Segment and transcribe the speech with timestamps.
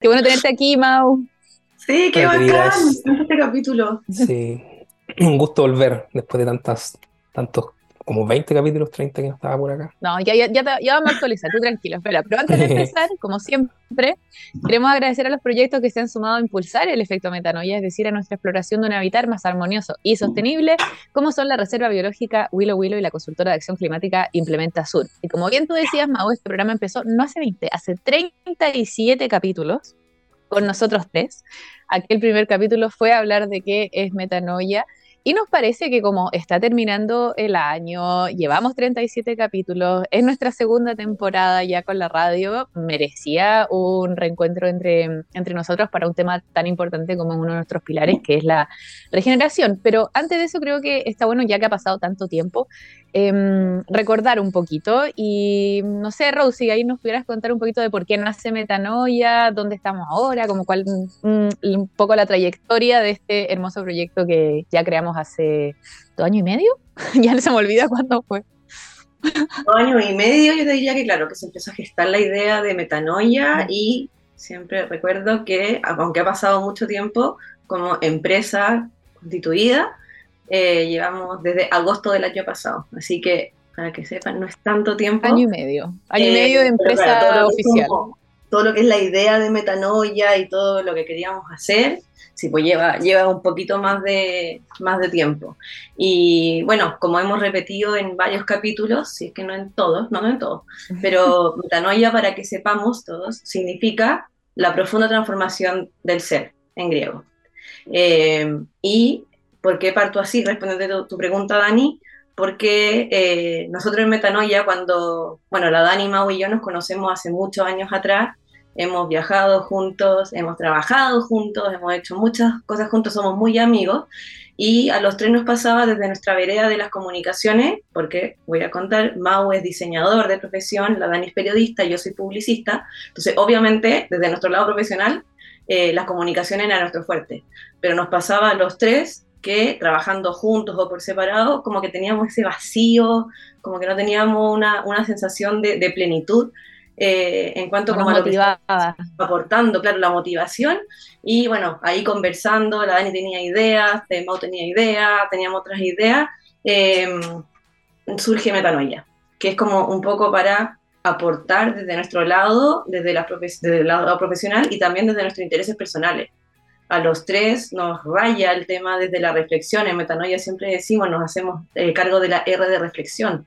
[0.00, 1.22] Qué bueno tenerte aquí, Mau.
[1.76, 2.70] Sí, qué bacán
[3.04, 4.00] este capítulo.
[4.10, 4.62] Sí,
[5.20, 6.98] un gusto volver después de tantas,
[7.32, 7.66] tantos
[8.10, 9.94] como 20 capítulos, 30 que no estaba por acá.
[10.00, 12.24] No, ya, ya, ya, vamos a actualizar, tú tranquilo, espera.
[12.24, 14.16] Pero antes de empezar, como siempre,
[14.66, 17.82] queremos agradecer a los proyectos que se han sumado a impulsar el efecto metanoia, es
[17.82, 20.76] decir, a nuestra exploración de un hábitat más armonioso y sostenible,
[21.12, 25.06] como son la Reserva Biológica Willow Willow y la consultora de acción climática Implementa Sur.
[25.22, 29.94] Y como bien tú decías, Mau, este programa empezó no hace 20, hace 37 capítulos
[30.48, 31.44] con nosotros tres.
[31.86, 34.84] Aquel primer capítulo fue hablar de qué es metanoia
[35.22, 40.94] y nos parece que como está terminando el año, llevamos 37 capítulos, es nuestra segunda
[40.94, 46.66] temporada ya con la radio, merecía un reencuentro entre, entre nosotros para un tema tan
[46.66, 48.68] importante como uno de nuestros pilares, que es la
[49.12, 49.78] regeneración.
[49.82, 52.68] Pero antes de eso creo que está bueno, ya que ha pasado tanto tiempo,
[53.12, 57.90] Em, recordar un poquito y no sé, Rosy, ahí nos pudieras contar un poquito de
[57.90, 63.10] por qué nace Metanoia, dónde estamos ahora, como cuál, mm, un poco la trayectoria de
[63.10, 65.74] este hermoso proyecto que ya creamos hace
[66.16, 66.78] dos años y medio,
[67.14, 68.44] ya se me olvida cuándo fue.
[69.22, 72.18] Dos años y medio, yo te diría que claro, que se empezó a gestar la
[72.18, 79.96] idea de Metanoia y siempre recuerdo que, aunque ha pasado mucho tiempo, como empresa constituida,
[80.48, 82.86] eh, llevamos desde agosto del año pasado.
[82.96, 85.26] Así que, para que sepan, no es tanto tiempo.
[85.26, 85.94] Año y medio.
[86.08, 87.86] Año y eh, medio de empresa oficial.
[88.50, 92.00] todo lo que es la idea de metanoia y todo lo que queríamos hacer,
[92.40, 95.56] sí, pues lleva, lleva un poquito más de, más de tiempo.
[95.96, 100.26] Y bueno, como hemos repetido en varios capítulos, si es que no en todos, no,
[100.26, 100.62] en todos,
[101.02, 107.24] pero metanoia, para que sepamos todos, significa la profunda transformación del ser en griego.
[107.92, 109.24] Eh, y
[109.60, 110.44] ¿Por qué parto así?
[110.44, 112.00] Respondiendo tu, pregunta, Dani,
[112.34, 117.30] porque eh, nosotros en Metanoia, cuando, bueno, la Dani, Mau y yo nos conocemos hace
[117.30, 118.36] muchos años atrás,
[118.80, 124.04] hemos viajado juntos, hemos trabajado juntos, hemos hecho muchas cosas juntos, somos muy amigos,
[124.56, 128.70] y a los tres nos pasaba desde nuestra vereda de las comunicaciones, porque voy a
[128.70, 134.06] contar, Mau es diseñador de profesión, la Dani es periodista, yo soy publicista, entonces obviamente
[134.08, 135.24] desde nuestro lado profesional
[135.68, 137.44] eh, las comunicaciones eran nuestro fuerte,
[137.80, 142.28] pero nos pasaba a los tres que trabajando juntos o por separado, como que teníamos
[142.28, 143.28] ese vacío,
[143.60, 146.50] como que no teníamos una, una sensación de, de plenitud
[146.96, 148.38] eh, en cuanto como a lo que
[149.18, 150.78] aportando, claro, la motivación.
[151.22, 156.28] Y bueno, ahí conversando, la Dani tenía ideas, Mau tenía ideas, teníamos otras ideas,
[156.64, 157.20] em,
[158.18, 159.06] surge Metanoia,
[159.38, 164.18] que es como un poco para aportar desde nuestro lado, desde, la desde el lado
[164.18, 166.30] profesional y también desde nuestros intereses personales
[166.90, 169.86] a los tres nos raya el tema desde la reflexión.
[169.86, 173.46] En Metanoia siempre decimos, nos hacemos eh, cargo de la R de reflexión.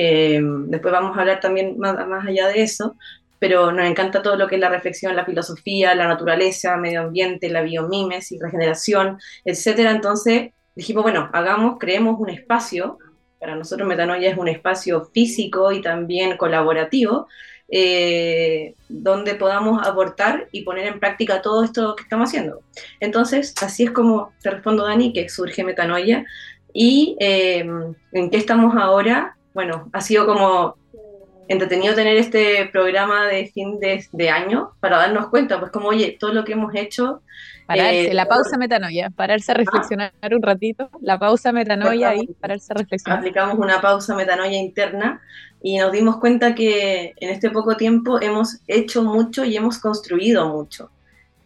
[0.00, 2.96] Eh, después vamos a hablar también más, allá de eso,
[3.40, 7.50] pero nos encanta todo lo que es la reflexión, la filosofía, la naturaleza, medio ambiente,
[7.50, 9.90] la biomimesis, regeneración, etcétera.
[9.90, 12.98] Entonces dijimos, bueno, hagamos, creemos un espacio,
[13.40, 17.26] para nosotros Metanoia es un espacio físico y también colaborativo,
[17.68, 22.60] eh, donde podamos aportar y poner en práctica todo esto que estamos haciendo.
[23.00, 26.24] Entonces, así es como te respondo, Dani, que surge Metanoia.
[26.72, 27.68] ¿Y eh,
[28.12, 29.37] en qué estamos ahora?
[29.58, 30.76] Bueno, ha sido como
[31.48, 36.32] entretenido tener este programa de fin de, año para darnos cuenta, pues como, oye, todo
[36.32, 37.22] lo que hemos hecho...
[37.66, 42.72] Pararse, eh, la pausa metanoia, pararse a reflexionar un ratito, la pausa metanoia y pararse
[42.72, 43.18] a reflexionar.
[43.18, 45.20] Aplicamos una pausa metanoia interna
[45.60, 50.48] y nos dimos cuenta que en este poco tiempo hemos hecho mucho y hemos construido
[50.50, 50.92] mucho.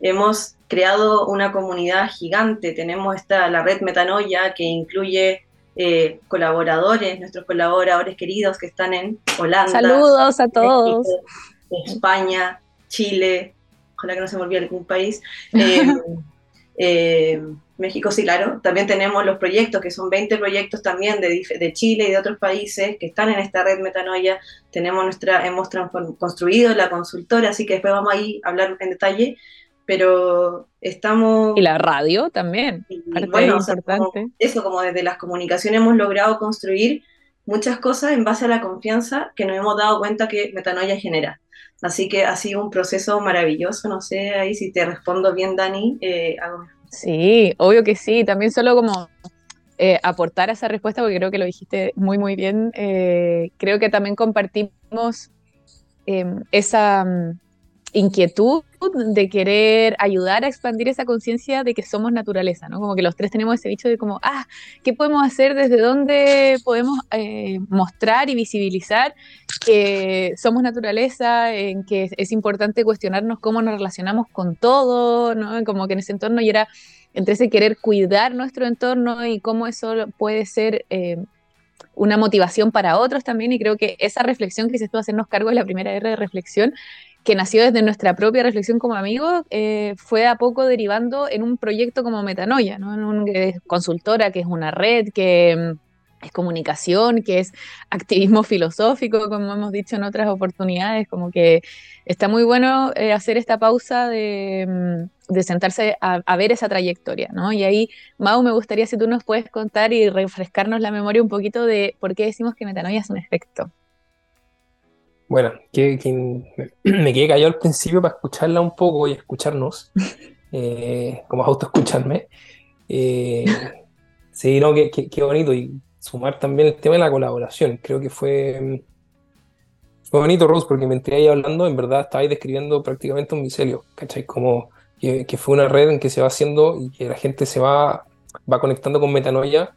[0.02, 7.44] Hemos creado una comunidad gigante, tenemos esta, la red Metanoia que incluye eh, colaboradores, nuestros
[7.44, 9.72] colaboradores queridos que están en Holanda.
[9.72, 11.06] Saludos a todos.
[11.86, 13.54] España, Chile,
[13.96, 15.22] ojalá que no se me olvide algún país.
[15.52, 15.86] Eh,
[16.76, 17.42] eh,
[17.78, 18.60] México, sí, claro.
[18.62, 22.38] También tenemos los proyectos, que son 20 proyectos también de, de, Chile y de otros
[22.38, 24.40] países que están en esta red Metanoia.
[24.70, 25.68] Tenemos nuestra, hemos
[26.18, 29.38] construido la consultora, así que después vamos a ir a hablar en detalle.
[29.86, 31.56] Pero estamos...
[31.56, 32.86] Y la radio también,
[33.30, 34.28] bueno, importante.
[34.38, 37.02] eso, como desde las comunicaciones hemos logrado construir
[37.46, 41.40] muchas cosas en base a la confianza que nos hemos dado cuenta que Metanoia genera.
[41.82, 45.98] Así que ha sido un proceso maravilloso, no sé ahí si te respondo bien, Dani,
[46.00, 46.36] eh,
[46.92, 48.24] Sí, obvio que sí.
[48.24, 49.08] También solo como
[49.78, 52.70] eh, aportar esa respuesta, porque creo que lo dijiste muy, muy bien.
[52.74, 55.30] Eh, creo que también compartimos
[56.06, 57.40] em, esa mm,
[57.94, 62.80] inquietud de querer ayudar a expandir esa conciencia de que somos naturaleza, ¿no?
[62.80, 64.46] Como que los tres tenemos ese bicho de como, ah,
[64.82, 65.54] ¿qué podemos hacer?
[65.54, 69.14] ¿Desde dónde podemos eh, mostrar y visibilizar
[69.64, 75.62] que somos naturaleza, en que es importante cuestionarnos cómo nos relacionamos con todo, ¿no?
[75.64, 76.68] Como que en ese entorno y era
[77.14, 80.84] entre ese querer cuidar nuestro entorno y cómo eso puede ser...
[80.90, 81.18] Eh,
[81.94, 85.50] una motivación para otros también y creo que esa reflexión que se estuvo hacernos cargo
[85.50, 86.74] de la primera R de reflexión
[87.24, 91.56] que nació desde nuestra propia reflexión como amigos, eh, fue a poco derivando en un
[91.56, 92.94] proyecto como Metanoia, ¿no?
[92.94, 93.32] en una
[93.66, 97.52] consultora que es una red, que mm, es comunicación, que es
[97.90, 101.62] activismo filosófico, como hemos dicho en otras oportunidades, como que
[102.04, 107.30] está muy bueno eh, hacer esta pausa de, mm, sentarse a, a, ver esa trayectoria,
[107.32, 107.52] ¿no?
[107.52, 111.28] Y ahí, Mau, me gustaría si tú nos puedes contar y refrescarnos la memoria un
[111.28, 113.70] poquito de por qué decimos que metanoia es un efecto.
[115.32, 115.98] Bueno, que,
[116.82, 119.90] me quedé callado al principio para escucharla un poco y escucharnos,
[120.52, 122.28] eh, como autoescucharme.
[122.86, 123.46] Eh,
[124.30, 125.54] sí, no, qué, bonito.
[125.54, 127.80] Y sumar también el tema de la colaboración.
[127.82, 128.84] Creo que fue,
[130.02, 133.84] fue bonito, Rose, porque me entré ahí hablando, en verdad estabais describiendo prácticamente un micelio,
[133.94, 134.26] ¿cachai?
[134.26, 134.68] Como
[135.00, 138.04] que, fue una red en que se va haciendo y que la gente se va,
[138.52, 139.74] va conectando con Metanoia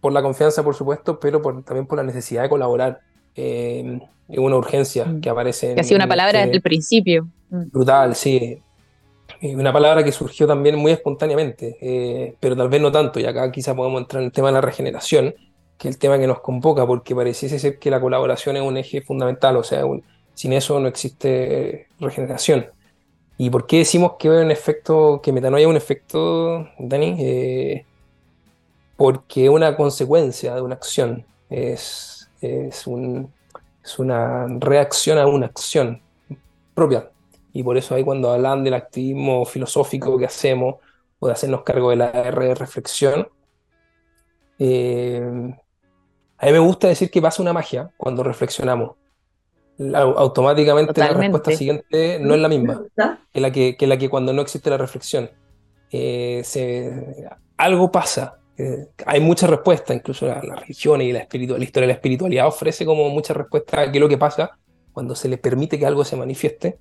[0.00, 3.02] por la confianza, por supuesto, pero también por la necesidad de colaborar.
[3.36, 5.20] Eh, una urgencia mm.
[5.20, 5.74] que aparece.
[5.74, 7.28] Que ha sido una palabra desde el principio.
[7.50, 7.70] Mm.
[7.70, 8.60] Brutal, sí.
[9.42, 13.50] Una palabra que surgió también muy espontáneamente, eh, pero tal vez no tanto, y acá
[13.52, 15.34] quizá podemos entrar en el tema de la regeneración,
[15.76, 18.76] que es el tema que nos convoca, porque pareciese ser que la colaboración es un
[18.78, 19.82] eje fundamental, o sea,
[20.34, 22.66] sin eso no existe regeneración.
[23.36, 27.16] ¿Y por qué decimos que hay un efecto, que metanoia es un efecto, Dani?
[27.18, 27.84] Eh,
[28.96, 33.32] porque es una consecuencia de una acción, es, es un,
[33.82, 36.02] es una reacción a una acción
[36.74, 37.10] propia.
[37.52, 40.76] Y por eso ahí cuando hablan del activismo filosófico que hacemos
[41.18, 43.28] o de hacernos cargo de la R de reflexión,
[44.58, 45.54] eh,
[46.38, 48.96] a mí me gusta decir que pasa una magia cuando reflexionamos.
[49.94, 52.82] automáticamente la respuesta siguiente no es la misma
[53.32, 55.30] que la que, la que cuando no existe la reflexión.
[55.90, 56.42] Eh,
[57.56, 61.92] algo pasa, eh, hay muchas respuestas, incluso la, religión y la, la historia de la
[61.92, 64.58] espiritualidad ofrece como muchas respuestas a qué es lo que pasa
[64.92, 66.78] cuando se le permite que algo se manifieste.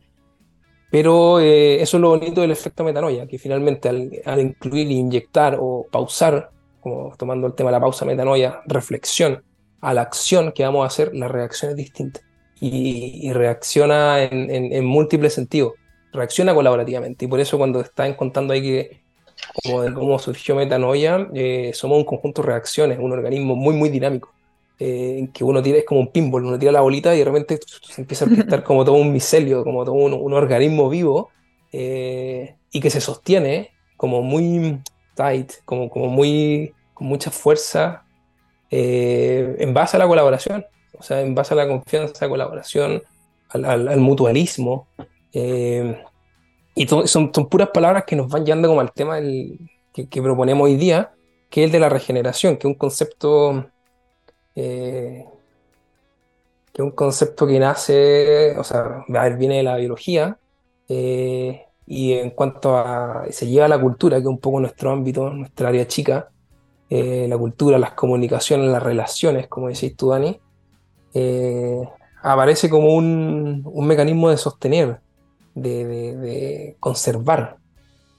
[0.90, 5.86] Pero eh, eso es lo bonito del efecto metanoia, que finalmente al, incluir, inyectar o
[5.92, 9.44] pausar, como tomando el tema de la pausa metanoia, reflexión
[9.82, 12.22] a la acción que vamos a hacer, la reacción es distinta.
[12.62, 15.74] Y, reacciona en, en múltiples sentidos.
[16.14, 17.26] Reacciona colaborativamente.
[17.26, 19.05] Y por eso cuando están contando ahí que
[19.54, 23.90] como de cómo surgió Metanoia, eh, somos un conjunto de reacciones, un organismo muy, muy
[23.90, 24.34] dinámico.
[24.78, 27.26] Eh, en que uno tira, es como un pinball, uno tira la bolita y de
[27.26, 31.30] repente se empieza a orquestar como todo un micelio, como todo un, organismo vivo
[31.72, 34.82] eh, y que se sostiene como muy
[35.16, 38.04] tight, como, como muy, con mucha fuerza
[38.70, 40.66] en base a la colaboración,
[41.00, 43.02] o sea, en base a la confianza, colaboración,
[43.48, 44.88] al, al mutualismo.
[46.76, 51.14] Y son, puras palabras que nos van llevando como al tema que, proponemos hoy día,
[51.50, 53.66] que es el de la regeneración, que es un concepto
[54.56, 55.26] eh,
[56.74, 59.06] que un concepto que nace, o sea,
[59.38, 60.38] viene de la biología,
[60.90, 64.92] eh, y en cuanto a, se lleva a la cultura, que es un poco nuestro
[64.92, 66.30] ámbito, nuestra área chica,
[66.90, 70.38] eh, la cultura, las comunicaciones, las relaciones, como decís tú, Dani,
[72.22, 75.00] aparece como un, un mecanismo de sostener,
[75.56, 77.58] de, conservar,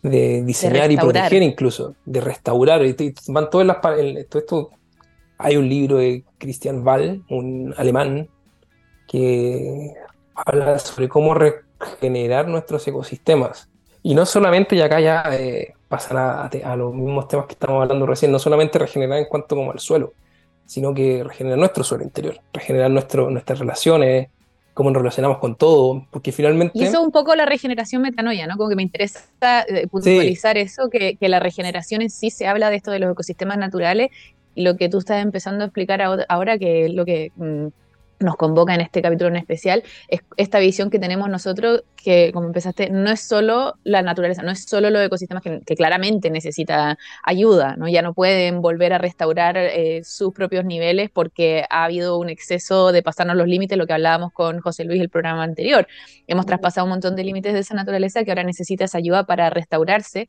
[0.02, 2.82] de diseñar y proteger incluso, de restaurar.
[3.28, 4.70] Van todas las todo esto,
[5.38, 8.28] hay un libro de Christian Wall, un alemán,
[9.06, 9.94] que
[10.34, 13.68] habla sobre cómo regenerar nuestros ecosistemas.
[14.02, 18.06] Y no solamente, y acá ya eh, pasan a, los mismos temas que estamos hablando
[18.06, 20.14] recién, no solamente regenerar en cuanto como al suelo,
[20.64, 24.28] sino que regenerar nuestro suelo interior, regenerar nuestro, nuestras relaciones,
[24.76, 26.78] cómo nos relacionamos con todo, porque finalmente...
[26.78, 28.58] Y eso es un poco la regeneración metanoia, ¿no?
[28.58, 29.22] Como que me interesa
[29.68, 33.10] eh, puntualizar eso, que, que, la regeneración en sí se habla de esto de los
[33.10, 34.10] ecosistemas naturales,
[34.54, 37.68] y lo que tú estás empezando a explicar ahora, que lo que mm,
[38.18, 42.46] nos convoca en este capítulo en especial, es esta visión que tenemos nosotros, que como
[42.46, 47.76] empezaste, no es solo la naturaleza, no es solo los ecosistemas que, claramente necesita ayuda,
[47.76, 47.88] ¿no?
[47.88, 52.92] ya no pueden volver a restaurar eh, sus propios niveles porque ha habido un exceso
[52.92, 55.86] de pasarnos los límites, lo que hablábamos con José Luis el programa anterior.
[56.26, 59.50] Hemos traspasado un montón de límites de esa naturaleza que ahora necesita esa ayuda para
[59.50, 60.28] restaurarse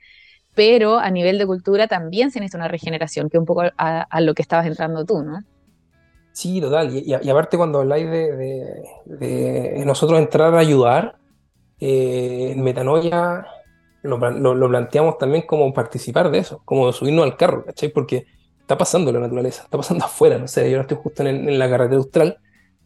[0.53, 4.21] pero a nivel de cultura también se necesita una regeneración, que un poco a, a
[4.21, 5.43] lo que estabas entrando tú, ¿no?
[6.37, 6.93] Sí, total.
[6.93, 11.17] Y, aparte cuando habláis de, nosotros entrar a ayudar,
[11.79, 13.47] eh, en metanoia
[14.03, 14.19] lo,
[14.69, 17.89] planteamos también como participar de eso, como subirnos al carro, ¿cachai?
[17.89, 18.27] Porque
[18.59, 21.67] está pasando la naturaleza, está pasando afuera, no sé, yo no estoy justo en, la
[21.71, 22.37] carretera austral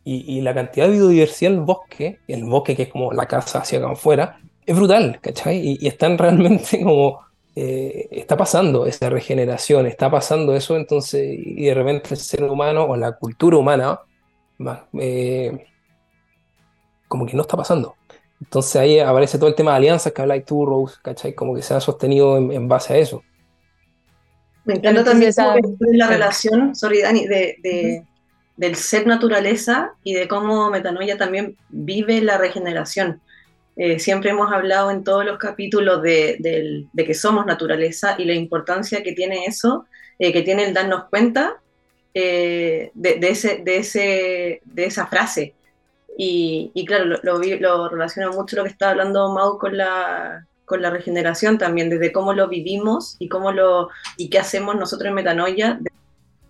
[0.05, 3.79] y, la cantidad de biodiversidad del bosque, el bosque que es como la casa hacia
[3.79, 5.77] acá afuera, es brutal, ¿cachai?
[5.81, 7.19] Y, están realmente como,
[7.55, 12.85] eh, está pasando esa regeneración, está pasando eso, entonces, y de repente el ser humano
[12.85, 13.99] o la cultura humana,
[14.99, 15.65] eh,
[17.07, 17.95] como que no está pasando.
[18.39, 21.35] Entonces ahí aparece todo el tema de alianzas que habláis tú, Rose, ¿cachai?
[21.35, 23.21] Como que se ha sostenido en, base a eso.
[24.65, 25.31] Me encanta también
[25.93, 28.05] la relación, sorry Dani, de,
[28.55, 33.21] del ser naturaleza y de cómo Metanoia también vive la regeneración.
[33.77, 39.01] Eh, siempre hemos hablado en todos los capítulos de, que somos naturaleza y la importancia
[39.01, 39.85] que tiene eso,
[40.19, 41.61] eh, que tiene el darnos cuenta
[42.13, 43.29] eh, de,
[44.75, 45.55] esa frase.
[46.17, 51.89] Y, claro, lo, lo, relaciono mucho lo que está hablando Mau con la, regeneración también,
[51.89, 55.97] desde cómo lo vivimos y cómo lo y qué hacemos nosotros en Metanoia, desde,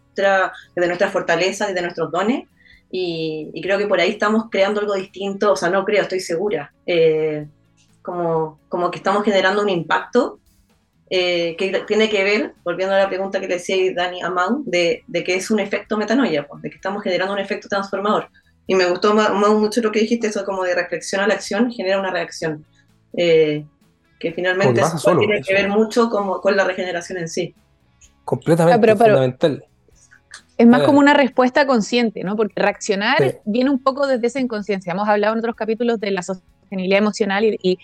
[0.07, 2.47] nuestra, desde nuestras fortalezas, desde nuestros dones.
[2.91, 6.73] Y, creo que por ahí estamos creando algo distinto, o sea, no creo, estoy segura.
[6.85, 7.47] Eh,
[8.01, 10.39] como, como que estamos generando un impacto
[11.09, 15.03] eh, que tiene que ver, volviendo a la pregunta que le decía Dani Amau, de,
[15.07, 18.29] de que es un efecto metanoia, pues, de que estamos generando un efecto transformador.
[18.67, 21.99] Y me gustó mucho lo que dijiste, eso como de reflexión a la acción genera
[21.99, 22.65] una reacción.
[23.17, 23.65] Eh,
[24.19, 27.53] que finalmente tiene que ver mucho como, con la regeneración en sí.
[28.23, 29.65] Completamente fundamental.
[30.61, 32.35] Es más como una respuesta consciente, ¿no?
[32.35, 34.93] Porque reaccionar viene un poco desde esa inconsciencia.
[34.93, 37.79] Hemos hablado en otros capítulos de la sostenibilidad emocional y,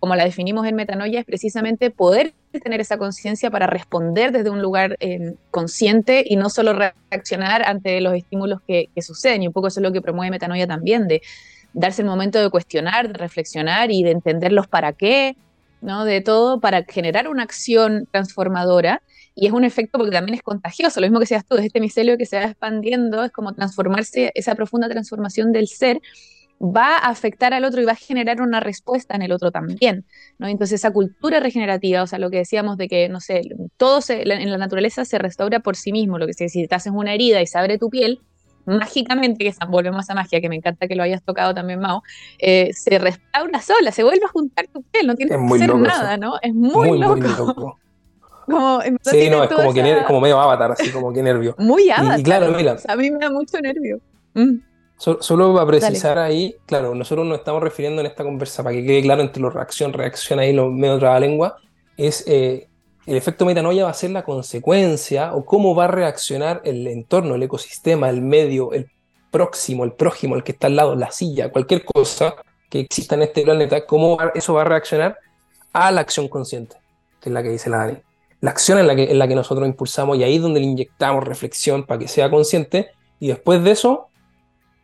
[0.00, 4.60] como la definimos en Metanoia, es precisamente poder tener esa conciencia para responder desde un
[4.60, 9.44] lugar eh, consciente y no solo reaccionar ante los estímulos que, suceden.
[9.44, 11.22] Y un poco eso es lo que promueve Metanoia también, de
[11.72, 15.36] darse el momento de cuestionar, de reflexionar y de entender los para qué,
[15.82, 16.04] ¿no?
[16.04, 19.02] De todo para generar una acción transformadora.
[19.40, 21.78] Y es un efecto porque también es contagioso, lo mismo que seas tú, es este
[21.78, 26.00] micelio que se va expandiendo, es como transformarse, esa profunda transformación del ser
[26.60, 30.04] va a afectar al otro y va a generar una respuesta en el otro también,
[30.38, 30.48] ¿no?
[30.48, 33.42] Entonces esa cultura regenerativa, o sea, lo que decíamos de que, no sé,
[33.76, 37.14] todo en la naturaleza se restaura por sí mismo, lo que si te haces una
[37.14, 38.20] herida y se abre tu piel,
[38.66, 42.02] mágicamente, que volvemos a magia, que me encanta que lo hayas tocado también, Mao,
[42.40, 46.16] eh, se restaura sola, se vuelve a juntar tu piel, no tiene que hacer nada,
[46.16, 46.34] ¿no?
[46.42, 47.78] Es muy, loco.
[48.48, 51.54] Como, sí, no, es como, que, como medio avatar, así como que nervio.
[51.58, 52.20] Muy avatar.
[52.20, 52.76] Y, claro, mira.
[52.86, 54.00] a mí me da mucho nervio.
[54.34, 54.60] Mm.
[54.96, 59.02] Solo, para precisar ahí, claro, nosotros nos estamos refiriendo en esta conversa, para que quede
[59.02, 61.56] claro entre lo reacción, reacción ahí, lo medio la lengua,
[61.96, 62.66] es eh,
[63.06, 67.36] el efecto metanoia va a ser la consecuencia o cómo va a reaccionar el entorno,
[67.36, 68.90] el ecosistema, el medio, el
[69.30, 72.34] próximo, el prójimo, el que está al lado, la silla, cualquier cosa
[72.68, 75.16] que exista en este planeta, cómo eso va a reaccionar
[75.72, 76.76] a la acción consciente,
[77.20, 77.98] que es la que dice la Dani.
[78.40, 80.66] La acción en la que, en la que nosotros impulsamos y ahí es donde le
[80.66, 82.90] inyectamos reflexión para que sea consciente
[83.20, 84.08] y después de eso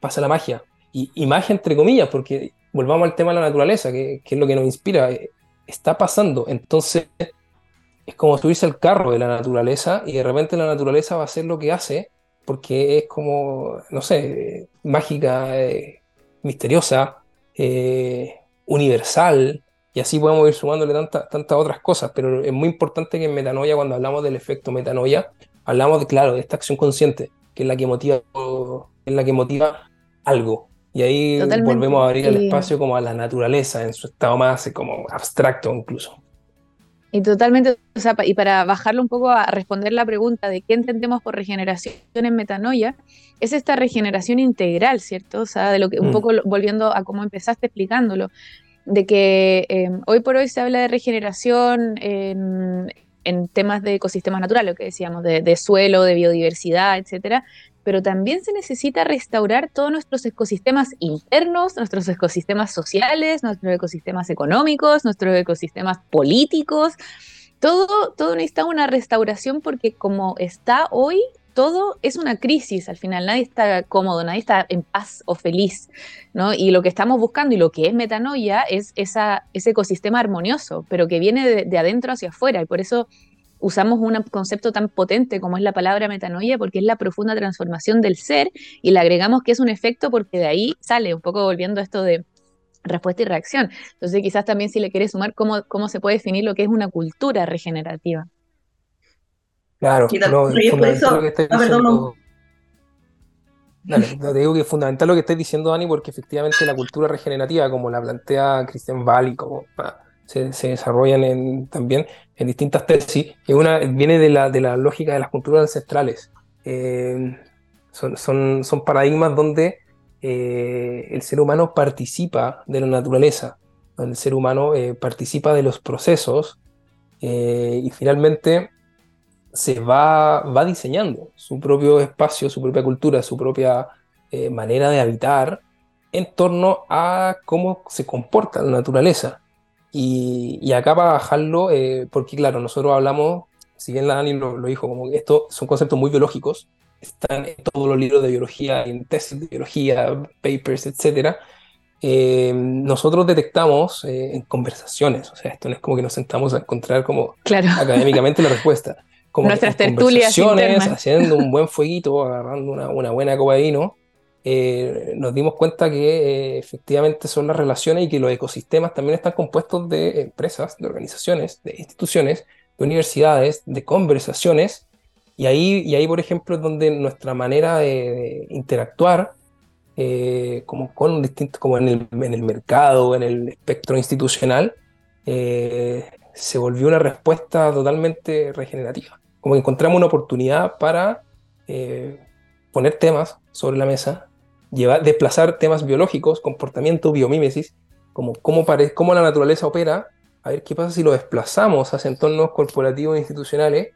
[0.00, 0.62] pasa la magia.
[0.92, 4.54] Y, magia entre comillas, porque volvamos al tema de la naturaleza, que, es lo que
[4.54, 5.10] nos inspira.
[5.10, 5.30] Eh,
[5.66, 6.44] está pasando.
[6.46, 7.08] Entonces,
[8.06, 11.24] es como subirse al carro de la naturaleza y de repente la naturaleza va a
[11.24, 12.10] hacer lo que hace,
[12.44, 16.02] porque es como, no sé, mágica, eh,
[16.42, 17.22] misteriosa,
[17.56, 19.63] eh, universal,
[19.94, 23.34] y así podemos ir sumándole tantas tantas otras cosas, pero es muy importante que en
[23.34, 25.30] metanoia, cuando hablamos del efecto metanoia,
[25.64, 28.20] hablamos de, claro, de esta acción consciente, que es la que motiva,
[29.06, 29.88] es la que motiva
[30.24, 30.68] algo.
[30.92, 34.68] Y ahí volvemos a abrir el espacio como a la naturaleza en su estado más
[34.72, 36.16] como abstracto incluso.
[37.14, 40.74] Y totalmente, o sea, y para bajarlo un poco a responder la pregunta de qué
[40.74, 42.96] entendemos por regeneración en metanoia,
[43.38, 45.42] es esta regeneración integral, ¿cierto?
[45.42, 46.12] O sea, de lo que, un mm.
[46.12, 48.30] poco volviendo a cómo empezaste explicándolo,
[48.84, 52.92] de que eh, hoy por hoy se habla de regeneración en,
[53.52, 57.44] temas de ecosistemas naturales, lo que decíamos, de, de, suelo, de biodiversidad, etcétera,
[57.84, 65.04] pero también se necesita restaurar todos nuestros ecosistemas internos, nuestros ecosistemas sociales, nuestros ecosistemas económicos,
[65.04, 66.94] nuestros ecosistemas políticos.
[67.60, 71.20] Todo, todo necesita una restauración porque como está hoy,
[71.54, 75.88] todo es una crisis al final, nadie está cómodo, nadie está en paz o feliz,
[76.32, 76.52] ¿no?
[76.52, 80.84] Y lo que estamos buscando y lo que es metanoia es esa, ese ecosistema armonioso,
[80.88, 83.08] pero que viene de, de adentro hacia afuera y por eso
[83.60, 88.00] usamos un concepto tan potente como es la palabra metanoia porque es la profunda transformación
[88.02, 88.50] del ser
[88.82, 91.84] y le agregamos que es un efecto porque de ahí sale, un poco volviendo a
[91.84, 92.24] esto de
[92.82, 93.70] respuesta y reacción.
[93.94, 96.68] Entonces quizás también si le quieres sumar cómo, cómo se puede definir lo que es
[96.68, 98.26] una cultura regenerativa.
[99.84, 100.46] Claro, no,
[101.50, 102.12] ah,
[103.86, 107.06] Dale, te digo que es fundamental lo que estás diciendo, Dani, porque efectivamente la cultura
[107.06, 109.66] regenerativa, como la plantea Christian Ball como
[110.24, 115.18] se, desarrollan también en distintas tesis, es una, viene de la, de la lógica de
[115.18, 116.32] las culturas ancestrales.
[116.64, 117.38] Eh,
[117.90, 119.80] son, son, son, paradigmas donde
[120.22, 123.58] eh, el ser humano participa de la naturaleza,
[123.98, 126.58] donde el ser humano eh, participa de los procesos
[127.20, 128.70] y finalmente
[129.54, 133.86] se va, va diseñando su propio espacio, su propia cultura, su propia
[134.30, 135.60] eh, manera de habitar
[136.10, 139.40] en torno a cómo se comporta la naturaleza.
[139.92, 143.44] Y, acá para bajarlo, eh, porque claro, nosotros hablamos,
[143.76, 146.66] si bien la Dani lo, dijo, como que estos son conceptos muy biológicos,
[147.00, 151.36] están en todos los libros de biología, en tesis de biología, papers, etc.
[152.00, 156.58] Eh, nosotros detectamos en conversaciones, o sea, esto no es como que nos sentamos a
[156.58, 157.36] encontrar como
[157.78, 158.96] académicamente la respuesta
[159.34, 163.96] como nuestras tertulias haciendo un buen fueguito, agarrando una, una buena copa de vino,
[164.44, 169.16] eh, nos dimos cuenta que eh, efectivamente son las relaciones y que los ecosistemas también
[169.16, 172.46] están compuestos de empresas, de organizaciones, de instituciones,
[172.78, 174.86] de universidades, de conversaciones,
[175.36, 179.32] y ahí, y ahí por ejemplo, es donde nuestra manera de, interactuar,
[179.96, 184.76] eh, como, con distinto, como en el, en el mercado, en el espectro institucional,
[185.24, 191.22] se volvió una respuesta totalmente regenerativa como que encontramos una oportunidad para
[191.68, 192.18] eh,
[192.72, 194.28] poner temas sobre la mesa,
[194.72, 197.74] llevar, desplazar temas biológicos, comportamiento, biomímesis,
[198.14, 200.08] como cómo, cómo la naturaleza opera,
[200.42, 203.88] a ver qué pasa si lo desplazamos hacia entornos corporativos e institucionales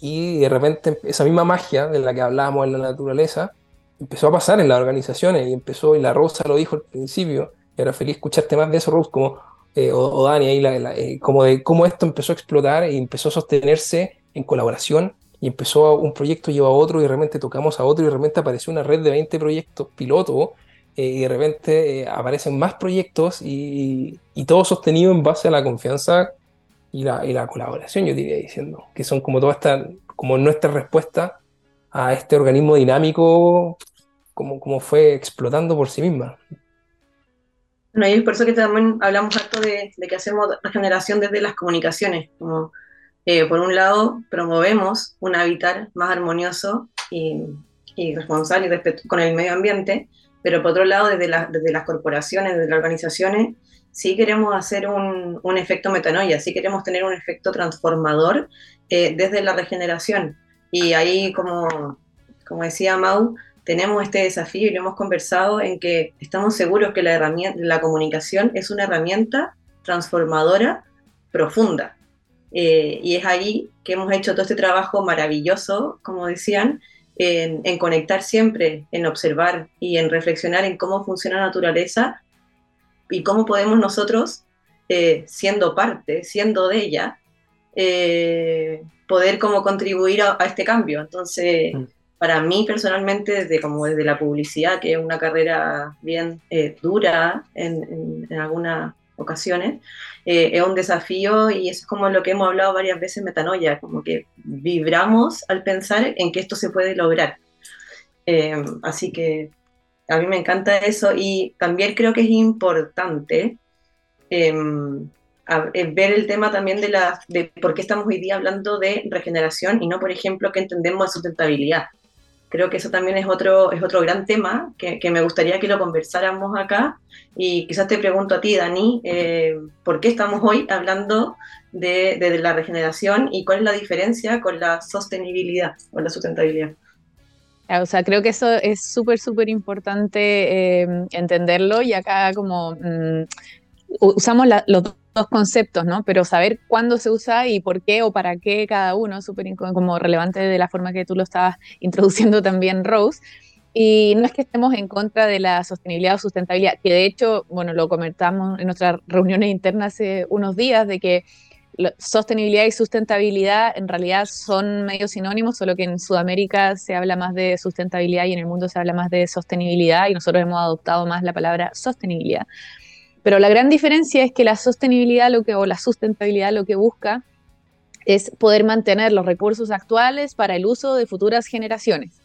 [0.00, 3.52] y de repente esa misma magia de la que hablábamos en la naturaleza
[4.00, 7.52] empezó a pasar en las organizaciones y empezó, y la Rosa lo dijo al principio,
[7.76, 9.40] y era feliz escucharte más de eso, Rose, como,
[9.74, 13.32] eh, o, Dani, ahí eh, como de cómo esto empezó a explotar y empezó a
[13.32, 17.84] sostenerse en colaboración y empezó un proyecto, lleva a otro y de repente tocamos a
[17.84, 20.50] otro y de repente apareció una red de 20 proyectos pilotos
[20.96, 25.50] eh, y de repente eh, aparecen más proyectos y, y, todo sostenido en base a
[25.50, 26.32] la confianza
[26.92, 30.70] y la, y la colaboración, yo diría diciendo, que son como toda esta, como nuestra
[30.70, 31.40] respuesta
[31.90, 33.78] a este organismo dinámico
[34.32, 36.38] como, como fue explotando por sí misma.
[37.92, 41.54] Bueno, y es por eso que también hablamos harto de que hacemos regeneración desde las
[41.54, 42.72] comunicaciones, como
[43.28, 47.42] eh, por un lado, promovemos un hábitat más armonioso y,
[48.14, 50.08] responsable y respeto con el medio ambiente,
[50.42, 53.56] pero por otro lado, desde, las corporaciones, desde las organizaciones,
[53.90, 58.48] sí queremos hacer un, efecto metanoia, sí queremos tener un efecto transformador
[58.90, 60.36] eh, desde la regeneración.
[60.70, 61.98] Y ahí, como,
[62.46, 67.02] como decía Mau, tenemos este desafío y lo hemos conversado en que estamos seguros que
[67.02, 70.84] la, la comunicación es una herramienta transformadora
[71.32, 71.95] profunda
[72.58, 76.80] eh, y es ahí que hemos hecho todo este trabajo maravilloso, como decían,
[77.16, 82.22] en, conectar siempre, en observar y en reflexionar en cómo funciona la naturaleza
[83.10, 84.44] y cómo podemos nosotros,
[84.88, 87.18] eh, siendo parte, siendo de ella,
[87.74, 91.02] eh, poder como contribuir a, este cambio.
[91.02, 91.84] Entonces, mm.
[92.16, 96.40] para mí personalmente, desde, como desde la publicidad, que es una carrera bien
[96.80, 99.82] dura en, en, en algunas ocasiones,
[100.24, 103.24] eh, es un desafío y eso es como lo que hemos hablado varias veces en
[103.24, 107.36] Metanoia, como que vibramos al pensar en que esto se puede lograr.
[108.26, 109.50] Eh, así que
[110.08, 113.58] a mí me encanta eso y también creo que es importante
[114.30, 115.08] em,
[115.92, 119.82] ver el tema también de, la, de por qué estamos hoy día hablando de regeneración
[119.82, 121.86] y no, por ejemplo, que entendemos de sustentabilidad.
[122.48, 125.78] Creo que eso también es otro, es otro gran tema que, me gustaría que lo
[125.78, 126.98] conversáramos acá.
[127.34, 131.36] Y quizás te pregunto a ti, Dani, eh, ¿por qué estamos hoy hablando
[131.72, 136.72] de, la regeneración y cuál es la diferencia con la sostenibilidad o la sustentabilidad?
[137.68, 143.24] O sea, creo que eso es súper, súper importante eh, entenderlo y acá como mm,
[143.98, 146.04] usamos los dos conceptos, ¿no?
[146.04, 149.98] Pero saber cuándo se usa y por qué o para qué cada uno, súper como
[149.98, 153.20] relevante de la forma que tú lo estabas introduciendo también, Rose.
[153.74, 157.44] Y no es que estemos en contra de la sostenibilidad o sustentabilidad, que de hecho,
[157.48, 161.24] bueno, lo comentamos en nuestras reuniones internas hace unos días, de que
[161.98, 167.34] sostenibilidad y sustentabilidad en realidad son medio sinónimos, solo que en Sudamérica se habla más
[167.34, 171.04] de sustentabilidad y en el mundo se habla más de sostenibilidad y nosotros hemos adoptado
[171.04, 172.46] más la palabra sostenibilidad.
[173.26, 176.76] Pero la gran diferencia es que la sostenibilidad lo que, o la sustentabilidad lo que
[176.76, 177.24] busca
[178.04, 182.22] es poder mantener los recursos actuales para el uso de futuras generaciones.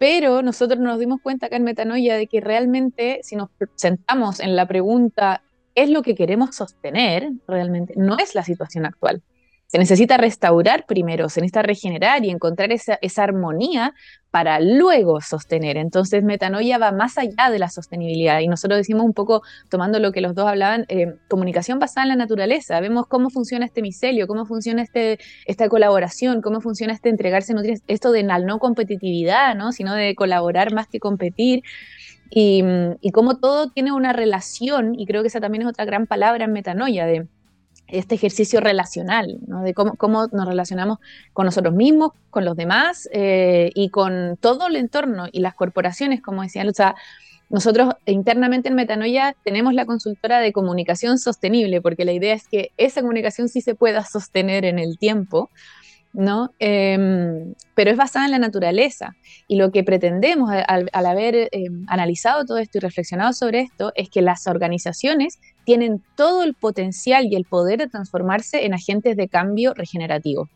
[0.00, 4.56] Pero nosotros nos dimos cuenta acá en Metanoia de que realmente si nos sentamos en
[4.56, 5.42] la pregunta,
[5.76, 7.94] ¿es lo que queremos sostener realmente?
[7.96, 9.22] No es la situación actual.
[9.66, 13.94] Se necesita restaurar primero, se necesita regenerar y encontrar esa, esa, armonía
[14.30, 15.76] para luego sostener.
[15.76, 20.12] Entonces, metanoia va más allá de la sostenibilidad y nosotros decimos un poco, tomando lo
[20.12, 22.78] que los dos hablaban, eh, comunicación basada en la naturaleza.
[22.80, 27.82] Vemos cómo funciona este micelio, cómo funciona este, esta colaboración, cómo funciona este entregarse nutrientes,
[27.88, 29.72] esto de la no competitividad, ¿no?
[29.72, 31.62] sino de colaborar más que competir.
[32.28, 32.62] Y,
[33.00, 36.44] y cómo todo tiene una relación, y creo que esa también es otra gran palabra
[36.44, 37.28] en metanoia, de
[37.88, 40.98] este ejercicio relacional, de cómo, cómo, nos relacionamos
[41.32, 46.20] con nosotros mismos, con los demás eh, y con todo el entorno y las corporaciones,
[46.20, 46.94] como decía sea,
[47.48, 52.72] nosotros internamente en Metanoia tenemos la consultora de comunicación sostenible, porque la idea es que
[52.76, 55.50] esa comunicación sí se pueda sostener en el tiempo,
[56.12, 56.50] ¿no?
[56.58, 59.14] Em, pero es basada en la naturaleza.
[59.46, 64.08] Y lo que pretendemos al, haber em, analizado todo esto y reflexionado sobre esto es
[64.10, 69.28] que las organizaciones tienen todo el potencial y el poder de transformarse en agentes de
[69.28, 70.48] cambio regenerativo,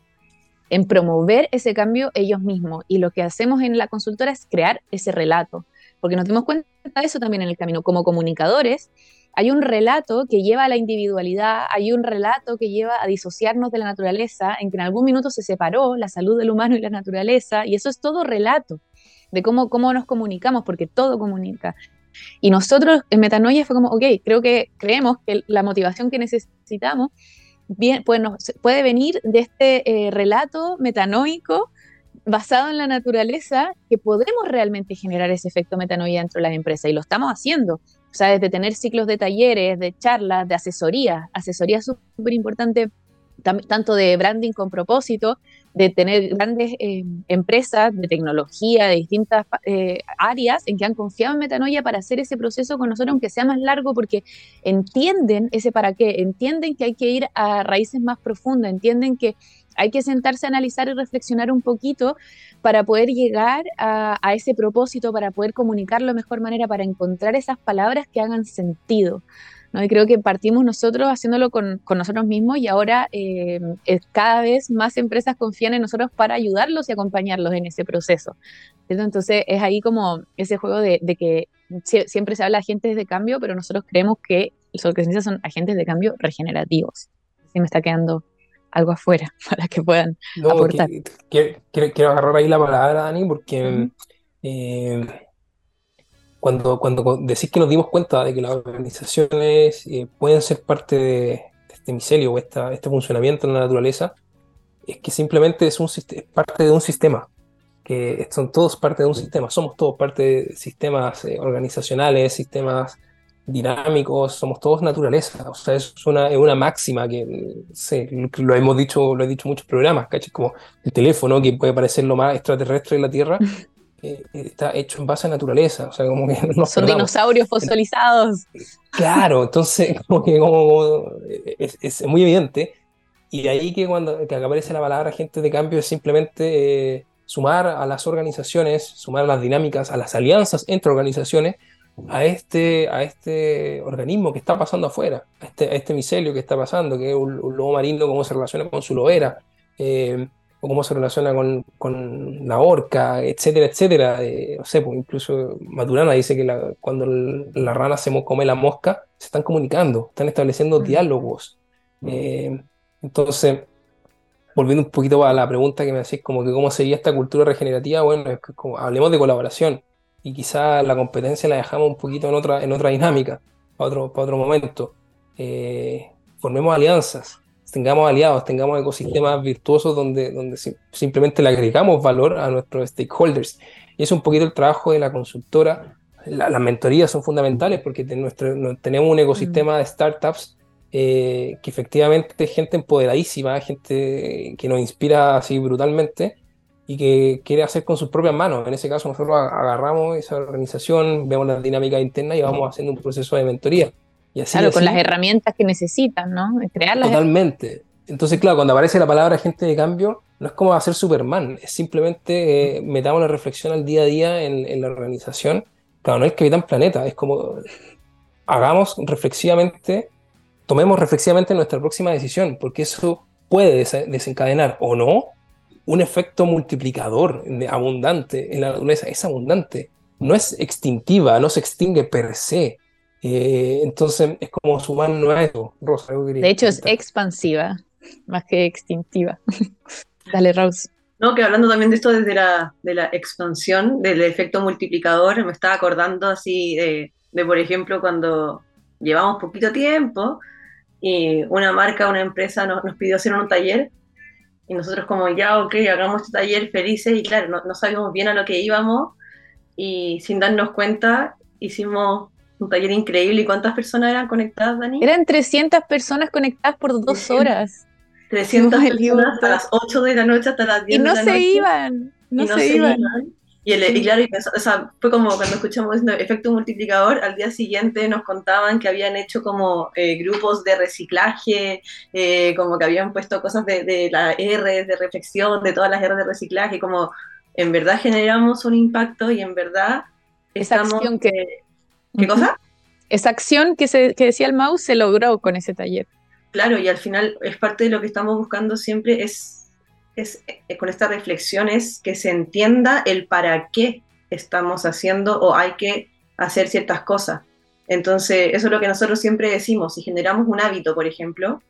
[0.69, 2.85] en promover ese cambio ellos mismos.
[2.87, 5.65] Y lo que hacemos en la consultora es crear ese relato,
[5.99, 7.81] porque nos dimos cuenta de eso también en el camino.
[7.83, 8.89] Como comunicadores,
[9.33, 13.69] hay un relato que lleva a la individualidad, hay un relato que lleva a disociarnos
[13.69, 16.79] de la naturaleza, en que en algún minuto se separó la salud del humano y
[16.79, 18.79] la naturaleza, y eso es todo relato
[19.33, 21.75] de cómo, cómo nos comunicamos, porque todo comunica.
[22.39, 27.09] Y nosotros en Metanoia fue como, ok, creo que creemos que la motivación que necesitamos
[27.67, 28.21] bien, pues
[28.61, 31.71] puede venir de este eh, relato metanoico
[32.25, 36.91] basado en la naturaleza que podemos realmente generar ese efecto metanoia dentro de las empresas
[36.91, 37.75] y lo estamos haciendo.
[37.75, 41.29] O sea, desde tener ciclos de talleres, de charlas, de asesoría.
[41.33, 42.91] Asesoría súper importante
[43.41, 45.39] tanto de branding con propósito,
[45.73, 51.33] de tener grandes eh, empresas de tecnología de distintas eh, áreas en que han confiado
[51.33, 54.23] en Metanoia para hacer ese proceso con nosotros, aunque sea más largo, porque
[54.63, 59.35] entienden ese para qué, entienden que hay que ir a raíces más profundas, entienden que
[59.77, 62.17] hay que sentarse a analizar y reflexionar un poquito
[62.61, 67.35] para poder llegar a, a ese propósito, para poder comunicarlo de mejor manera, para encontrar
[67.35, 69.23] esas palabras que hagan sentido.
[69.73, 73.59] Y creo que partimos nosotros haciéndolo con, con nosotros mismos y ahora eh,
[74.11, 78.35] cada vez más empresas confían en nosotros para ayudarlos y acompañarlos en ese proceso.
[78.89, 81.47] Entonces es ahí como ese juego de, de que
[82.05, 85.31] siempre se habla de agentes de cambio, pero nosotros creemos que lo que se necesita
[85.31, 87.09] son agentes de cambio regenerativos.
[87.53, 88.25] Si me está quedando
[88.71, 90.89] algo afuera para que puedan aportar.
[91.29, 93.89] quiero, agarrar ahí la palabra, Dani, porque
[96.41, 100.97] cuando, cuando decís que nos dimos cuenta de que las organizaciones eh, pueden ser parte
[100.97, 104.13] de, este micelio o esta, este funcionamiento en la naturaleza,
[104.87, 105.87] es que simplemente es, un,
[106.33, 107.29] parte de un sistema,
[107.83, 112.97] que son todos parte de un sistema, somos todos parte de sistemas eh, organizacionales, sistemas
[113.45, 117.63] dinámicos, somos todos naturaleza, o sea, es una, es una máxima que
[118.37, 120.31] lo hemos dicho, lo he dicho en muchos programas, ¿cachai?
[120.31, 123.37] Como el teléfono, que puede parecer lo más extraterrestre de la Tierra,
[124.03, 126.35] Eh, está hecho en base a naturaleza, o sea, como que
[126.65, 128.45] Son dinosaurios fosilizados.
[128.89, 131.11] Claro, entonces como que como,
[131.59, 132.73] es, muy evidente.
[133.29, 137.05] Y de ahí que cuando que aparece la palabra gente de cambio es simplemente eh,
[137.25, 141.55] sumar a las organizaciones, sumar a las dinámicas, a las alianzas entre organizaciones,
[142.09, 146.57] a este, a este organismo que está pasando afuera, a este, este micelio que está
[146.57, 149.37] pasando, que es un, lobo marino, cómo se relaciona con su lobera.
[149.77, 150.27] Eh,
[150.61, 154.23] o cómo se relaciona con, con la orca, etcétera, etcétera.
[154.23, 159.03] Eh, no sé, pues incluso Maturana dice que cuando la rana se come la mosca,
[159.17, 161.57] se están comunicando, están estableciendo diálogos.
[162.05, 162.63] Eh,
[163.01, 163.61] entonces,
[164.55, 167.43] volviendo un poquito a la pregunta que me hacéis, como que cómo sería esta cultura
[167.45, 169.83] regenerativa, bueno, es como, hablemos de colaboración
[170.23, 173.41] y quizá la competencia la dejamos un poquito en otra, en otra dinámica,
[173.77, 174.93] para otro, para otro momento.
[175.37, 177.41] Eh, formemos alianzas,
[177.71, 180.57] tengamos aliados, tengamos ecosistemas virtuosos donde, donde
[180.91, 183.59] simplemente le agregamos valor a nuestros stakeholders.
[183.97, 185.97] Y es un poquito el trabajo de la consultora.
[186.25, 190.57] las mentorías son fundamentales porque tenemos un ecosistema de startups
[190.91, 196.35] eh, que efectivamente gente empoderadísima, gente que nos inspira así brutalmente
[196.85, 198.67] y que quiere hacer con sus propias manos.
[198.67, 202.97] En ese caso nosotros agarramos esa organización, vemos la dinámica interna y vamos haciendo un
[202.97, 203.93] proceso de mentoría
[204.33, 206.59] claro, con las herramientas que necesitan, ¿no?
[206.73, 207.09] Crearlas.
[207.09, 207.83] Totalmente.
[208.07, 211.71] Entonces, claro, cuando aparece la palabra gente de cambio, no es como hacer Superman, es
[211.71, 215.63] simplemente eh, metamos la reflexión al día a día en, la organización.
[216.01, 217.55] Claro, no es que Capitán Planeta, es como
[218.47, 220.09] hagamos reflexivamente,
[220.65, 225.25] tomemos reflexivamente nuestra próxima decisión, porque eso puede desencadenar o no
[225.85, 229.07] un efecto multiplicador abundante en la naturaleza.
[229.07, 232.77] Es abundante, no es extintiva, no se extingue per se
[233.21, 236.13] eh, entonces es como sumar nuevo, Rosa.
[236.13, 237.77] De hecho, es expansiva.
[238.25, 239.39] más que extintiva.
[240.33, 240.89] Dale, Rose.
[241.19, 245.51] No, que hablando también de esto desde la, de la expansión, del efecto multiplicador, me
[245.51, 248.63] estaba acordando así de, de, por ejemplo, cuando
[248.99, 250.39] llevamos poquito tiempo
[250.99, 253.91] y una marca, una empresa nos, nos pidió hacer un taller
[254.67, 258.27] y nosotros como ya, ok, hagamos este taller felices y claro, no, no sabíamos bien
[258.27, 259.13] a lo que íbamos
[259.75, 262.30] y sin darnos cuenta hicimos
[262.61, 263.41] un taller increíble.
[263.41, 265.03] ¿Y cuántas personas eran conectadas, Dani?
[265.03, 267.87] Eran 300 personas conectadas por dos horas.
[268.29, 271.23] 300 personas hasta las 8 de la noche, hasta las 10 y no de la
[271.23, 271.43] se noche.
[271.43, 272.99] Iban, no, y no se, se iban.
[273.63, 277.35] Y, el, y claro, y pensó, o sea, fue como cuando escuchamos efecto multiplicador, al
[277.35, 282.85] día siguiente nos contaban que habían hecho como eh, grupos de reciclaje, eh, como que
[282.85, 286.79] habían puesto cosas de, de la R, de reflexión, de todas las R de reciclaje,
[286.79, 287.11] como
[287.53, 290.05] en verdad generamos un impacto y en verdad
[290.55, 290.93] Esa estamos...
[290.95, 291.31] acción que...
[292.17, 292.59] ¿Qué cosa?
[293.09, 296.07] Esa acción que, se, que decía el mouse se logró con ese taller.
[296.51, 299.69] Claro, y al final es parte de lo que estamos buscando siempre, es,
[300.15, 305.55] es eh, con esta reflexión, es que se entienda el para qué estamos haciendo o
[305.55, 307.41] hay que hacer ciertas cosas.
[307.87, 311.61] Entonces, eso es lo que nosotros siempre decimos, si generamos un hábito, por ejemplo,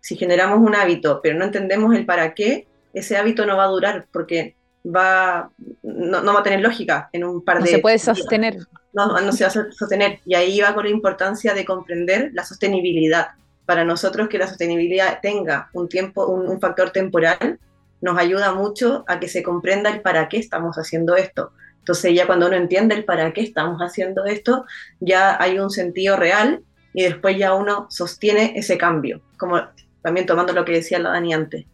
[0.00, 3.68] si generamos un hábito, pero no entendemos el para qué, ese hábito no va a
[3.68, 5.50] durar porque va,
[5.82, 7.70] no, no va a tener lógica en un par no de...
[7.70, 8.58] se puede sostener.
[8.94, 10.20] No, no se va a sostener.
[10.24, 13.28] Y ahí va con la importancia de comprender la sostenibilidad.
[13.66, 17.58] Para nosotros que la sostenibilidad tenga un tiempo, un, un, factor temporal,
[18.00, 21.52] nos ayuda mucho a que se comprenda el para qué estamos haciendo esto.
[21.78, 24.64] Entonces ya cuando uno entiende el para qué estamos haciendo esto,
[25.00, 26.62] ya hay un sentido real
[26.94, 29.60] y después ya uno sostiene ese cambio, como
[30.00, 31.66] también tomando lo que decía la Dani antes.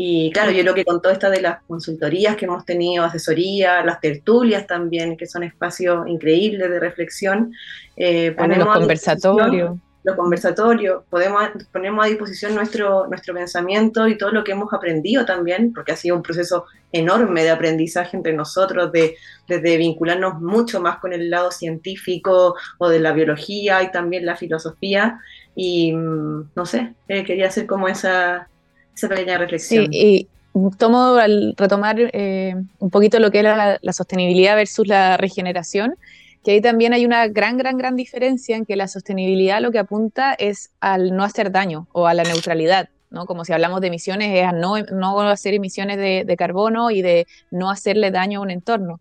[0.00, 3.84] Y claro, yo lo que con todo esta de las consultorías que hemos tenido, asesoría,
[3.84, 7.52] las tertulias también, que son espacios increíbles de reflexión.
[7.96, 9.76] Eh, ponemos los conversatorios.
[10.04, 15.26] Los conversatorios, podemos, ponemos a disposición nuestro, nuestro pensamiento y todo lo que hemos aprendido
[15.26, 19.16] también, porque ha sido un proceso enorme de aprendizaje entre nosotros, de,
[19.48, 24.24] de, de vincularnos mucho más con el lado científico o de la biología y también
[24.24, 25.18] la filosofía.
[25.56, 28.48] Y no sé, eh, quería hacer como esa,
[28.98, 29.86] esa pequeña reflexión.
[29.90, 30.28] Sí, y
[30.76, 35.94] tomo al retomar eh, un poquito lo que era la, la, sostenibilidad versus la regeneración,
[36.44, 39.78] que ahí también hay una gran, gran, gran diferencia en que la sostenibilidad lo que
[39.78, 42.88] apunta es al no hacer daño o a la neutralidad.
[43.10, 43.24] ¿no?
[43.26, 47.02] Como si hablamos de emisiones, es a no, no hacer emisiones de, de carbono y
[47.02, 49.00] de no hacerle daño a un entorno.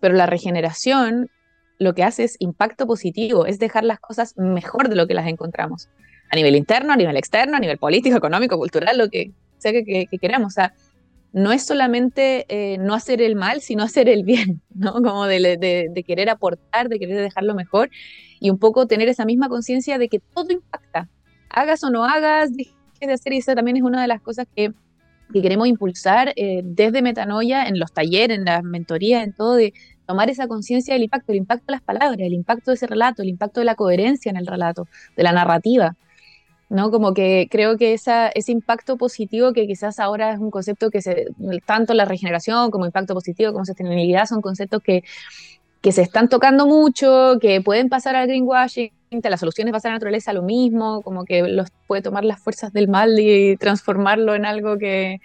[0.00, 1.30] Pero la regeneración
[1.78, 5.28] lo que hace es impacto positivo, es dejar las cosas mejor de lo que las
[5.28, 5.88] encontramos
[6.30, 9.84] a nivel interno, a nivel externo, a nivel político, económico, cultural, lo que sea que,
[9.84, 10.48] que, que queramos.
[10.48, 10.74] O sea,
[11.32, 14.92] no es solamente eh, no hacer el mal, sino hacer el bien, ¿no?
[14.92, 17.90] Como de, de, de, querer aportar, de querer dejarlo mejor
[18.40, 21.08] y un poco tener esa misma conciencia de que todo impacta.
[21.50, 24.46] Hagas o no hagas, dejes de hacer, y eso también es una de las cosas
[24.54, 24.72] que,
[25.32, 29.72] que queremos impulsar eh, desde Metanoia, en los talleres, en las mentorías, en todo, de
[30.06, 33.22] tomar esa conciencia del impacto, el impacto de las palabras, el impacto de ese relato,
[33.22, 35.96] el impacto de la coherencia en el relato, de la narrativa.
[36.68, 36.90] ¿No?
[36.90, 41.00] Como que creo que esa, ese impacto positivo, que quizás ahora es un concepto que
[41.00, 41.26] se,
[41.64, 45.02] tanto la regeneración como impacto positivo, como sostenibilidad, son conceptos que,
[45.80, 49.96] que se están tocando mucho, que pueden pasar al greenwashing, las soluciones basadas en la
[49.96, 54.44] naturaleza lo mismo, como que los puede tomar las fuerzas del mal y transformarlo en
[54.44, 55.20] algo que,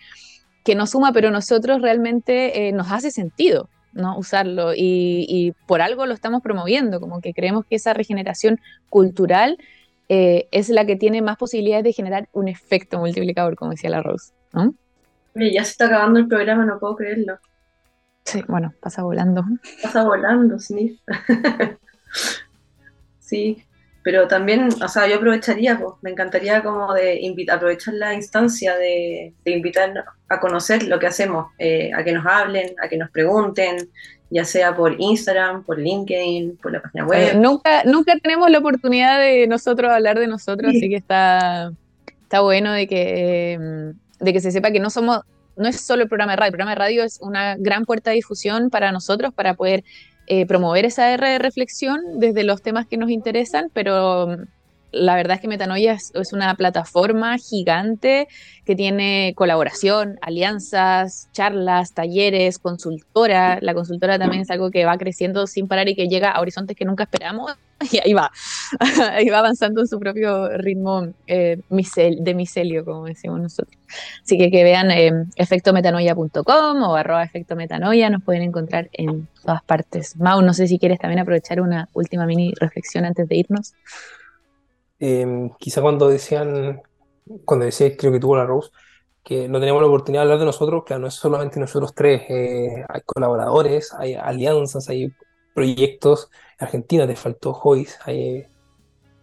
[0.63, 3.69] que suma, pero nosotros realmente eh, nos hace sentido.
[3.95, 4.17] ¿no?
[4.17, 9.59] usarlo y por algo lo estamos promoviendo, como que creemos que esa regeneración cultural
[10.09, 14.01] eh, es la que tiene más posibilidades de generar un efecto multiplicador, como decía la
[14.01, 14.33] Rose.
[14.53, 14.73] ¿no?
[15.35, 17.39] Oye, ya se está acabando el programa, no puedo creerlo.
[18.25, 19.43] Sí, bueno, pasa volando.
[19.81, 20.99] Pasa volando, Sniff.
[23.19, 23.63] sí,
[24.03, 29.33] pero también, o sea, yo aprovecharía, pues, me encantaría como de aprovechar la instancia de,
[29.43, 33.09] de invitar a conocer lo que hacemos, eh, a que nos hablen, a que nos
[33.11, 33.77] pregunten,
[34.33, 37.35] ya sea por Instagram, por LinkedIn, por la página web.
[37.35, 40.77] Eh, nunca, nunca tenemos la oportunidad de nosotros hablar de nosotros, sí.
[40.77, 41.71] así que está,
[42.23, 45.19] está bueno de que, de que se sepa que no somos,
[45.55, 48.09] no es solo el programa de radio, el programa de radio es una gran puerta
[48.09, 49.83] de difusión para nosotros, para poder
[50.25, 54.35] eh, promover esa R de reflexión desde los temas que nos interesan, pero
[54.93, 58.27] la verdad es que Metanoia es, una plataforma gigante
[58.63, 63.57] que tiene colaboración, alianzas, charlas, talleres, consultora.
[63.61, 66.77] La consultora también es algo que va creciendo sin parar y que llega a horizontes
[66.77, 67.51] que nunca esperamos.
[67.91, 68.31] Y ahí va,
[69.11, 73.75] ahí va avanzando en su propio ritmo eh, de micelio, como decimos nosotros.
[74.23, 80.15] Así que que vean eh, efectometanoia.com o arroba efectometanoia, nos pueden encontrar en todas partes.
[80.15, 83.73] Mau, no sé si quieres también aprovechar una última mini reflexión antes de irnos.
[85.05, 86.81] Eh, quizá cuando decían
[87.45, 88.71] cuando decía, creo que tuvo la Rose,
[89.23, 92.23] que no tenemos la oportunidad de hablar de nosotros, claro, no es solamente nosotros tres,
[92.29, 95.13] eh, hay colaboradores, hay alianzas, hay
[95.53, 96.29] proyectos.
[96.59, 98.45] Argentina te faltó Joyce, hay,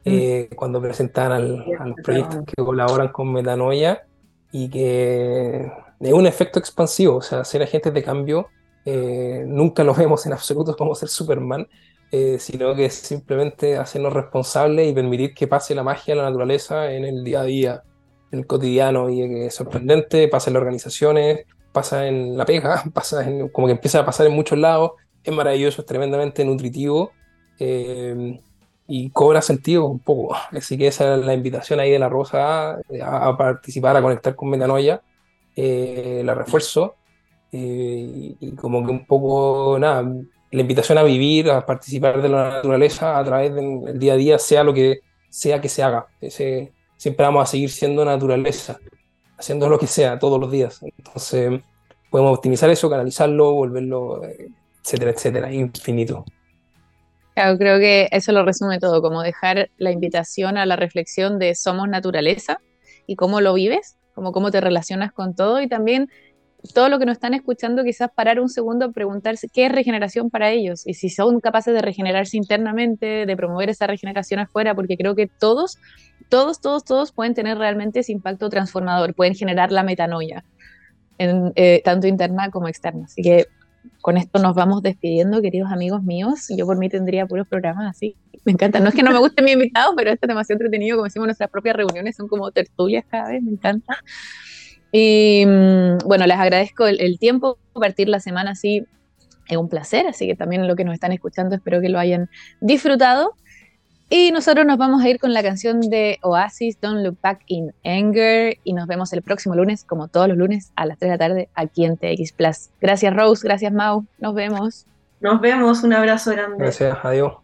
[0.04, 0.54] eh, mm.
[0.54, 4.06] cuando presentan al, a los proyectos que colaboran con Metanoia
[4.52, 8.48] y que es un efecto expansivo, o sea, ser agentes de cambio
[8.84, 11.68] eh, nunca lo vemos en absoluto como ser Superman,
[12.12, 16.92] eh, sino que simplemente hacernos responsables y permitir que pase la magia de la naturaleza
[16.92, 17.82] en el día a día,
[18.32, 23.28] en el cotidiano, y es sorprendente, pasa en las organizaciones, pasa en la pega, pasa
[23.28, 24.92] en, como que empieza a pasar en muchos lados,
[25.22, 27.12] es maravilloso, es tremendamente nutritivo
[27.60, 28.40] eh,
[28.88, 30.34] y cobra sentido un poco.
[30.50, 34.50] Así que esa es la invitación ahí de la Rosa a, participar, a conectar con
[34.50, 35.00] Metanoia,
[35.56, 36.96] la refuerzo.
[37.52, 40.02] y como que un poco, nada,
[40.50, 44.38] la invitación a vivir, a participar de la naturaleza a través del día a día,
[44.38, 46.06] sea lo que sea que se haga.
[46.20, 48.78] Ese, siempre vamos a seguir siendo naturaleza,
[49.38, 50.80] haciendo lo que sea todos los días.
[50.82, 51.60] Entonces,
[52.10, 54.22] podemos optimizar eso, canalizarlo, volverlo,
[54.82, 56.24] etcétera, etcétera, infinito.
[57.34, 61.54] Claro, creo que eso lo resume todo, como dejar la invitación a la reflexión de
[61.54, 62.60] somos naturaleza
[63.06, 66.10] y cómo lo vives, como cómo te relacionas con todo y también
[66.74, 70.50] todo lo que nos están escuchando, quizás parar un segundo, preguntarse qué es regeneración para
[70.50, 75.14] ellos y si son capaces de regenerarse internamente, de promover esa regeneración afuera, porque creo
[75.14, 75.78] que todos,
[76.28, 80.44] todos, todos, todos pueden tener realmente ese impacto transformador, pueden generar la metanoia,
[81.18, 83.04] en, eh, tanto interna como externa.
[83.04, 83.46] Así que
[84.00, 86.48] con esto nos vamos despidiendo, queridos amigos míos.
[86.56, 88.16] Yo por mí tendría puros programas así.
[88.44, 88.80] Me encanta.
[88.80, 90.96] No es que no me guste mi invitado, pero esto es demasiado entretenido.
[90.96, 93.42] Como decimos, nuestras propias reuniones son como tertulias cada vez.
[93.42, 93.98] Me encanta.
[94.92, 98.84] Y mm, bueno, les agradezco el, tiempo, partir la semana así
[99.48, 102.28] es un placer, así que también lo que nos están escuchando espero que lo hayan
[102.60, 103.34] disfrutado.
[104.12, 107.72] Y nosotros nos vamos a ir con la canción de Oasis, Don't Look Back in
[107.84, 111.14] Anger, y nos vemos el próximo lunes, como todos los lunes, a las 3 de
[111.14, 112.70] la tarde, aquí en TX Plus.
[112.80, 114.86] Gracias Rose, gracias Mau, nos vemos.
[115.20, 116.56] Nos vemos, un abrazo grande.
[116.58, 117.40] Gracias, adiós.